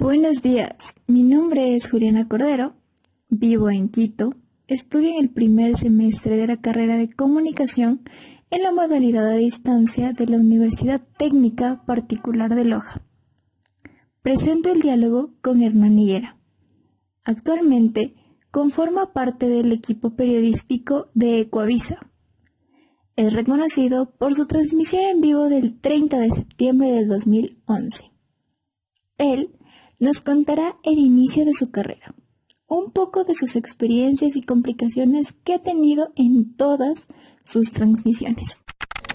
[0.00, 2.72] Buenos días, mi nombre es Juliana Cordero,
[3.28, 4.32] vivo en Quito,
[4.66, 8.00] estudio en el primer semestre de la carrera de comunicación
[8.48, 13.02] en la modalidad a distancia de la Universidad Técnica Particular de Loja.
[14.22, 16.38] Presento el diálogo con Hernán Higuera.
[17.22, 18.14] Actualmente
[18.50, 21.98] conforma parte del equipo periodístico de Ecuavisa.
[23.16, 28.10] Es reconocido por su transmisión en vivo del 30 de septiembre del 2011.
[29.18, 29.50] Él
[30.00, 32.14] nos contará el inicio de su carrera,
[32.66, 37.06] un poco de sus experiencias y complicaciones que ha tenido en todas
[37.44, 38.60] sus transmisiones.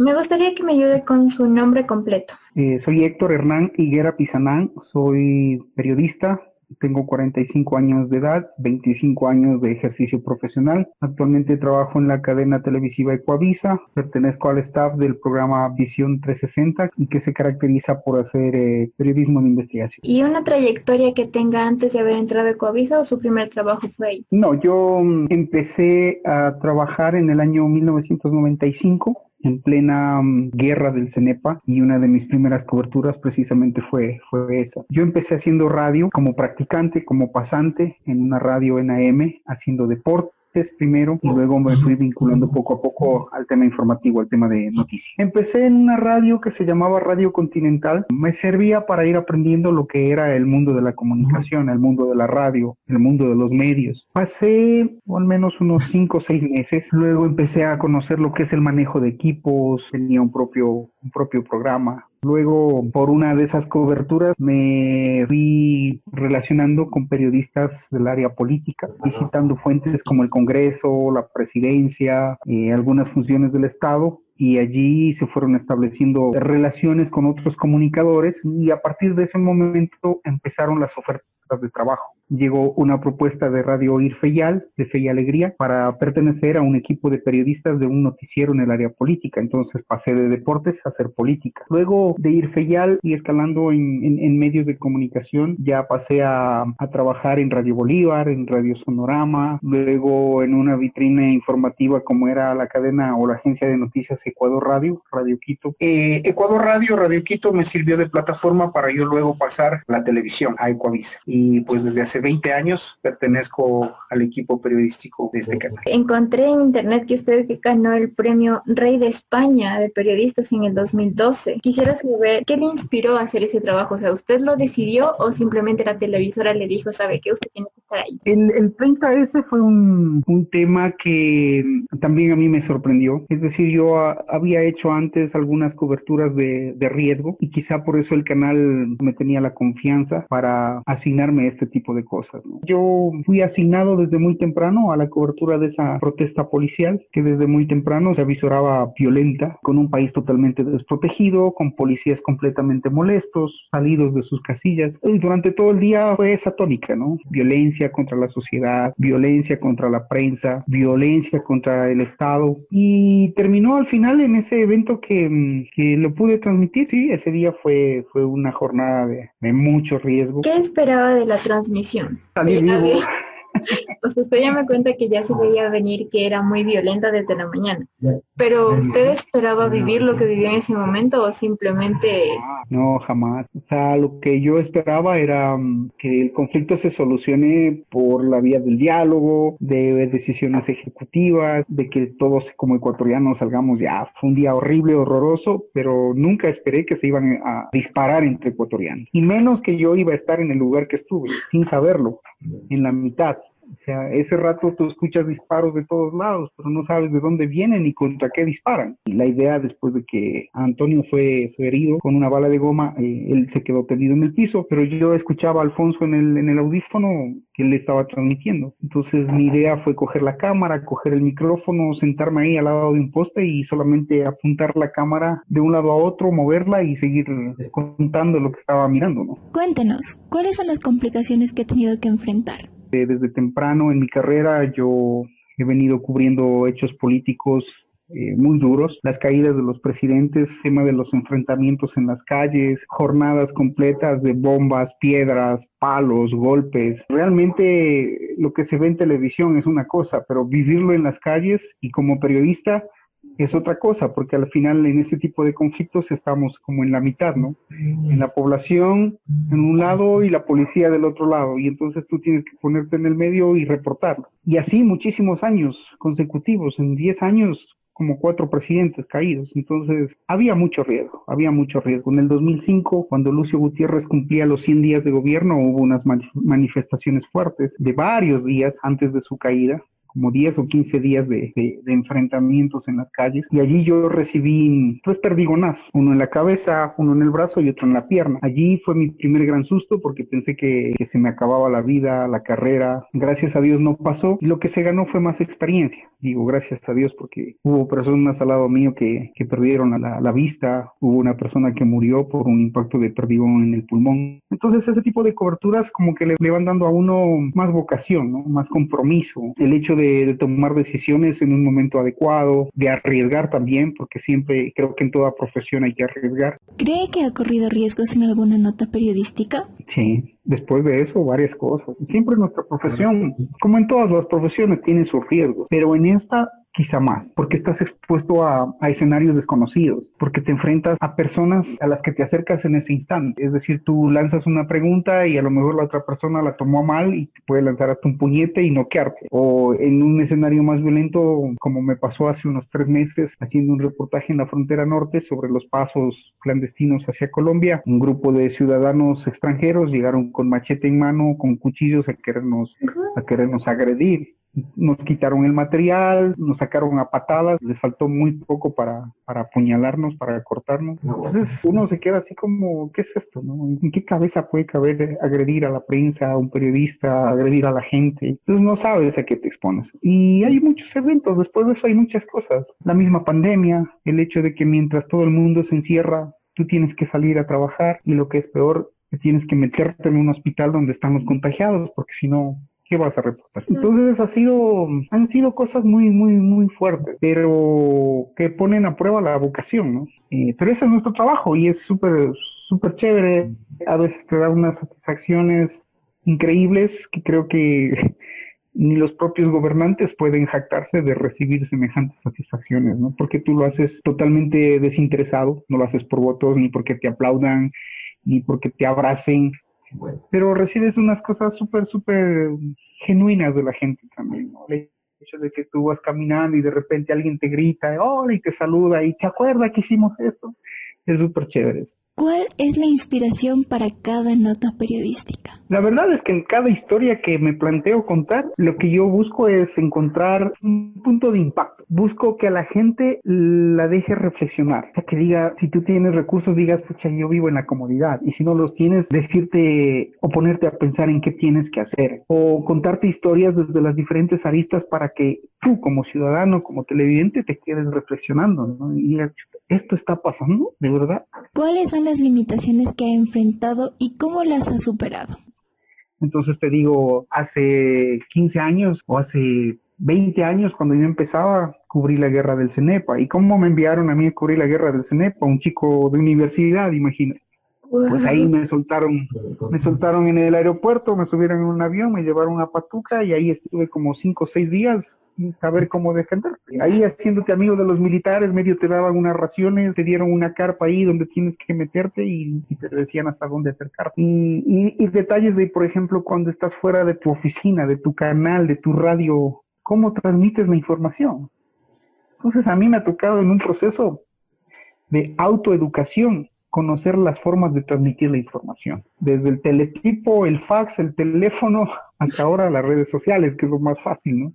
[0.00, 2.34] Me gustaría que me ayude con su nombre completo.
[2.54, 6.40] Eh, soy Héctor Hernán Higuera Pizanán, soy periodista,
[6.80, 10.88] tengo 45 años de edad, 25 años de ejercicio profesional.
[11.00, 17.08] Actualmente trabajo en la cadena televisiva Ecuavisa, pertenezco al staff del programa Visión 360 y
[17.08, 20.00] que se caracteriza por hacer eh, periodismo de investigación.
[20.04, 23.88] ¿Y una trayectoria que tenga antes de haber entrado a Ecuavisa o su primer trabajo
[23.88, 24.26] fue ahí?
[24.30, 31.12] No, yo mm, empecé a trabajar en el año 1995 en plena mm, guerra del
[31.12, 34.82] CENEPA y una de mis primeras coberturas precisamente fue, fue esa.
[34.88, 40.37] Yo empecé haciendo radio como practicante, como pasante en una radio en AM, haciendo deporte
[40.76, 44.70] primero y luego me fui vinculando poco a poco al tema informativo, al tema de
[44.70, 45.14] noticias.
[45.18, 48.06] Empecé en una radio que se llamaba Radio Continental.
[48.12, 52.06] Me servía para ir aprendiendo lo que era el mundo de la comunicación, el mundo
[52.06, 54.06] de la radio, el mundo de los medios.
[54.12, 56.88] Pasé al menos unos cinco o seis meses.
[56.92, 59.88] Luego empecé a conocer lo que es el manejo de equipos.
[59.90, 66.90] Tenía un propio, un propio programa Luego, por una de esas coberturas, me fui relacionando
[66.90, 73.52] con periodistas del área política, visitando fuentes como el Congreso, la Presidencia, eh, algunas funciones
[73.52, 79.24] del Estado y allí se fueron estableciendo relaciones con otros comunicadores y a partir de
[79.24, 84.86] ese momento empezaron las ofertas de trabajo llegó una propuesta de Radio Ir Feyal, de
[84.86, 88.70] Fe y Alegría, para pertenecer a un equipo de periodistas de un noticiero en el
[88.70, 89.40] área política.
[89.40, 91.64] Entonces pasé de deportes a hacer política.
[91.68, 97.50] Luego de Ir Feyal y escalando en, medios de comunicación, ya pasé a, trabajar en
[97.50, 103.26] Radio Bolívar, en Radio Sonorama, luego en una vitrina informativa como era la cadena o
[103.26, 105.74] la agencia de noticias Ecuador Radio, Radio Quito.
[105.78, 110.54] Eh, Ecuador Radio, Radio Quito me sirvió de plataforma para yo luego pasar la televisión
[110.58, 111.18] a Ecuavisa.
[111.26, 115.82] Y pues desde hace 20 años pertenezco al equipo periodístico de este canal.
[115.86, 120.74] Encontré en internet que usted ganó el premio Rey de España de periodistas en el
[120.74, 121.58] 2012.
[121.62, 123.94] Quisiera saber qué le inspiró a hacer ese trabajo.
[123.94, 127.68] O sea, ¿usted lo decidió o simplemente la televisora le dijo, sabe que usted tiene
[127.74, 128.20] que estar ahí?
[128.24, 131.64] El, el 30S fue un, un, tema que
[132.00, 133.24] también a mí me sorprendió.
[133.28, 133.96] Es decir, yo
[134.28, 139.12] había hecho antes algunas coberturas de, de riesgo y quizá por eso el canal me
[139.12, 142.42] tenía la confianza para asignarme este tipo de cosas.
[142.64, 147.46] Yo fui asignado desde muy temprano a la cobertura de esa protesta policial que desde
[147.46, 154.14] muy temprano se avisoraba violenta, con un país totalmente desprotegido, con policías completamente molestos, salidos
[154.14, 154.98] de sus casillas.
[155.02, 157.18] Y durante todo el día fue esa tónica, ¿no?
[157.30, 162.58] Violencia contra la sociedad, violencia contra la prensa, violencia contra el Estado.
[162.70, 166.88] Y terminó al final en ese evento que, que lo pude transmitir.
[166.90, 170.40] Sí, ese día fue, fue una jornada de, de mucho riesgo.
[170.40, 171.97] ¿Qué esperaba de la transmisión?
[172.34, 173.00] Salir vivo.
[174.10, 177.36] Sea, usted ya me cuenta que ya se veía venir que era muy violenta desde
[177.36, 177.86] la mañana,
[178.36, 182.22] pero ¿usted esperaba vivir lo que vivió en ese momento o simplemente...
[182.70, 183.46] No, jamás.
[183.56, 188.40] O sea, lo que yo esperaba era mm, que el conflicto se solucione por la
[188.40, 194.10] vía del diálogo, de decisiones ejecutivas, de que todos como ecuatorianos salgamos ya.
[194.20, 199.08] Fue un día horrible, horroroso, pero nunca esperé que se iban a disparar entre ecuatorianos.
[199.12, 202.82] Y menos que yo iba a estar en el lugar que estuve, sin saberlo, en
[202.82, 203.36] la mitad.
[203.72, 207.46] O sea, ese rato tú escuchas disparos de todos lados, pero no sabes de dónde
[207.46, 208.96] vienen y contra qué disparan.
[209.04, 213.26] Y la idea, después de que Antonio fue, herido con una bala de goma, eh,
[213.28, 216.48] él se quedó tendido en el piso, pero yo escuchaba a Alfonso en el, en
[216.48, 217.08] el audífono
[217.52, 218.74] que él estaba transmitiendo.
[218.82, 223.00] Entonces mi idea fue coger la cámara, coger el micrófono, sentarme ahí al lado de
[223.00, 227.26] un poste y solamente apuntar la cámara de un lado a otro, moverla y seguir
[227.70, 229.24] contando lo que estaba mirando.
[229.24, 229.38] ¿no?
[229.52, 232.70] Cuéntenos, ¿cuáles son las complicaciones que he tenido que enfrentar?
[232.90, 235.24] Desde temprano en mi carrera yo
[235.58, 240.92] he venido cubriendo hechos políticos eh, muy duros, las caídas de los presidentes, tema de
[240.92, 247.04] los enfrentamientos en las calles, jornadas completas de bombas, piedras, palos, golpes.
[247.10, 251.76] Realmente lo que se ve en televisión es una cosa, pero vivirlo en las calles
[251.82, 252.82] y como periodista
[253.38, 257.00] es otra cosa, porque al final en ese tipo de conflictos estamos como en la
[257.00, 257.56] mitad, ¿no?
[257.70, 259.18] En la población
[259.50, 262.96] en un lado y la policía del otro lado, y entonces tú tienes que ponerte
[262.96, 264.28] en el medio y reportarlo.
[264.44, 269.50] Y así muchísimos años consecutivos, en 10 años como cuatro presidentes caídos.
[269.56, 272.12] Entonces, había mucho riesgo, había mucho riesgo.
[272.12, 277.26] En el 2005, cuando Lucio Gutiérrez cumplía los 100 días de gobierno, hubo unas manifestaciones
[277.26, 281.52] fuertes de varios días antes de su caída, como 10 o 15 días de,
[281.86, 287.12] enfrentamientos en las calles y allí yo recibí tres perdigonazos, uno en la cabeza, uno
[287.12, 288.38] en el brazo y otro en la pierna.
[288.42, 292.42] Allí fue mi primer gran susto porque pensé que, se me acababa la vida, la
[292.42, 293.06] carrera.
[293.12, 296.10] Gracias a Dios no pasó y lo que se ganó fue más experiencia.
[296.20, 300.92] Digo gracias a Dios porque hubo personas al lado mío que, perdieron la, la, vista,
[301.00, 304.40] hubo una persona que murió por un impacto de perdigón en el pulmón.
[304.50, 308.68] Entonces ese tipo de coberturas como que le, van dando a uno más vocación, más
[308.68, 309.52] compromiso.
[309.56, 314.94] El hecho de, tomar decisiones en un momento adecuado, de arriesgar también, porque siempre creo
[314.94, 316.58] que en toda profesión hay que arriesgar.
[316.76, 319.68] ¿Cree que ha corrido riesgos en alguna nota periodística?
[319.88, 321.96] Sí, después de eso varias cosas.
[322.08, 327.00] Siempre nuestra profesión, como en todas las profesiones, tiene sus riesgos, pero en esta quizá
[327.00, 332.12] más, porque estás expuesto a, escenarios desconocidos, porque te enfrentas a personas a las que
[332.12, 333.44] te acercas en ese instante.
[333.44, 336.84] Es decir, tú lanzas una pregunta y a lo mejor la otra persona la tomó
[336.84, 339.26] mal y te puede lanzar hasta un puñete y noquearte.
[339.32, 343.80] O en un escenario más violento, como me pasó hace unos tres meses, haciendo un
[343.80, 349.26] reportaje en la frontera norte sobre los pasos clandestinos hacia Colombia, un grupo de ciudadanos
[349.26, 352.76] extranjeros llegaron con machete en mano, con cuchillos a querernos,
[353.16, 354.37] a querernos agredir
[354.76, 360.16] nos quitaron el material, nos sacaron a patadas, les faltó muy poco para, para apuñalarnos,
[360.16, 360.98] para cortarnos.
[361.02, 363.40] Entonces uno se queda así como, ¿qué es esto?
[363.40, 367.82] ¿En qué cabeza puede caber agredir a la prensa, a un periodista, agredir a la
[367.82, 368.28] gente?
[368.28, 369.92] Entonces no sabes a qué te expones.
[370.02, 372.66] Y hay muchos eventos, después de eso hay muchas cosas.
[372.84, 376.94] La misma pandemia, el hecho de que mientras todo el mundo se encierra, tú tienes
[376.94, 380.28] que salir a trabajar y lo que es peor, que tienes que meterte en un
[380.28, 383.64] hospital donde estamos contagiados, porque si no, ¿qué vas a reportar?
[383.68, 389.20] Entonces ha sido, han sido cosas muy, muy, muy fuertes, pero que ponen a prueba
[389.20, 390.08] la vocación, ¿no?
[390.30, 392.32] Eh, pero ese es nuestro trabajo y es súper,
[392.66, 393.50] súper chévere.
[393.86, 395.84] A veces te da unas satisfacciones
[396.24, 397.92] increíbles que creo que
[398.74, 403.14] ni los propios gobernantes pueden jactarse de recibir semejantes satisfacciones, ¿no?
[403.18, 407.72] Porque tú lo haces totalmente desinteresado, no lo haces por votos, ni porque te aplaudan,
[408.24, 409.52] ni porque te abracen,
[410.30, 412.50] pero recibes unas cosas súper, súper
[413.06, 414.52] genuinas de la gente también.
[414.68, 414.90] El
[415.20, 418.52] hecho de que tú vas caminando y de repente alguien te grita, hola, y te
[418.52, 420.54] saluda, y te acuerda que hicimos esto,
[421.06, 421.84] es súper chévere.
[422.14, 425.57] ¿Cuál es la inspiración para cada nota periodística?
[425.68, 429.48] La verdad es que en cada historia que me planteo contar, lo que yo busco
[429.48, 431.84] es encontrar un punto de impacto.
[431.88, 434.88] Busco que a la gente la deje reflexionar.
[434.90, 438.18] O sea, que diga, si tú tienes recursos, digas, pucha, yo vivo en la comodidad.
[438.22, 442.22] Y si no los tienes, decirte o ponerte a pensar en qué tienes que hacer.
[442.28, 447.58] O contarte historias desde las diferentes aristas para que tú como ciudadano, como televidente, te
[447.58, 448.66] quedes reflexionando.
[448.66, 448.98] ¿no?
[448.98, 449.18] Y
[449.68, 451.26] esto está pasando, de verdad.
[451.54, 455.36] ¿Cuáles son las limitaciones que ha enfrentado y cómo las ha superado?
[456.20, 462.28] Entonces te digo, hace 15 años o hace 20 años cuando yo empezaba, cubrí la
[462.28, 463.20] guerra del CENEPA.
[463.20, 465.46] ¿Y cómo me enviaron a mí a cubrir la guerra del CENEPA?
[465.46, 467.42] Un chico de universidad, imagínate.
[467.90, 469.26] Pues ahí me soltaron,
[469.70, 473.32] me soltaron en el aeropuerto, me subieron en un avión, me llevaron a Patuca y
[473.32, 475.18] ahí estuve como cinco o seis días
[475.60, 476.52] saber cómo defender.
[476.80, 480.86] Ahí haciéndote amigo de los militares, medio te daban unas raciones, te dieron una carpa
[480.86, 484.12] ahí donde tienes que meterte y, te decían hasta dónde acercar.
[484.16, 488.66] Y, y, detalles de, por ejemplo, cuando estás fuera de tu oficina, de tu canal,
[488.66, 491.50] de tu radio, cómo transmites la información.
[492.36, 494.22] Entonces a mí me ha tocado en un proceso
[495.08, 499.04] de autoeducación conocer las formas de transmitir la información.
[499.18, 503.78] Desde el teletipo, el fax, el teléfono, hasta ahora las redes sociales, que es lo
[503.78, 504.52] más fácil, ¿no?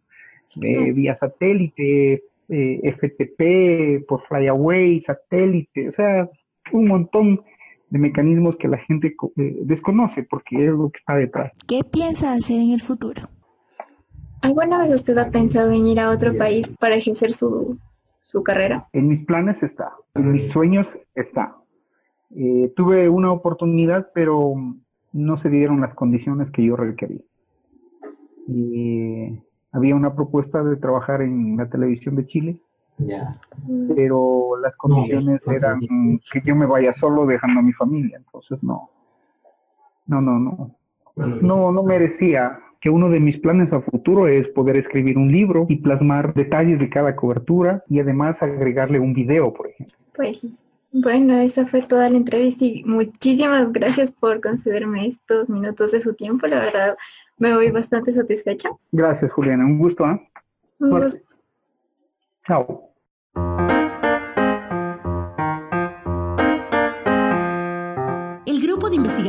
[0.62, 6.30] Eh, vía satélite, eh, FTP, por flyaway, satélite, o sea,
[6.72, 7.42] un montón
[7.90, 11.52] de mecanismos que la gente eh, desconoce porque es lo que está detrás.
[11.68, 13.30] ¿Qué piensa hacer en el futuro?
[14.42, 17.78] ¿Alguna vez usted ha pensado en ir a otro país para ejercer su,
[18.24, 18.88] su carrera?
[18.94, 21.56] En mis planes está, en mis sueños está.
[22.36, 24.56] Eh, tuve una oportunidad, pero
[25.12, 27.24] no se dieron las condiciones que yo requerí.
[28.48, 29.38] Y
[29.74, 32.58] había una propuesta de trabajar en la televisión de Chile,
[33.96, 35.82] pero las condiciones eran
[36.32, 38.90] que yo me vaya solo dejando a mi familia, entonces no,
[40.06, 40.76] no, no, no,
[41.16, 45.66] no, no merecía que uno de mis planes a futuro es poder escribir un libro
[45.70, 49.98] y plasmar detalles de cada cobertura y además agregarle un video, por ejemplo.
[50.14, 50.56] Pues sí.
[50.96, 56.14] Bueno, esa fue toda la entrevista y muchísimas gracias por concederme estos minutos de su
[56.14, 56.46] tiempo.
[56.46, 56.98] La verdad,
[57.40, 58.70] me voy bastante satisfecha.
[58.92, 59.66] Gracias, Juliana.
[59.66, 60.30] Un gusto, ¿eh?
[60.80, 61.20] Un gusto.
[62.46, 62.93] Chao.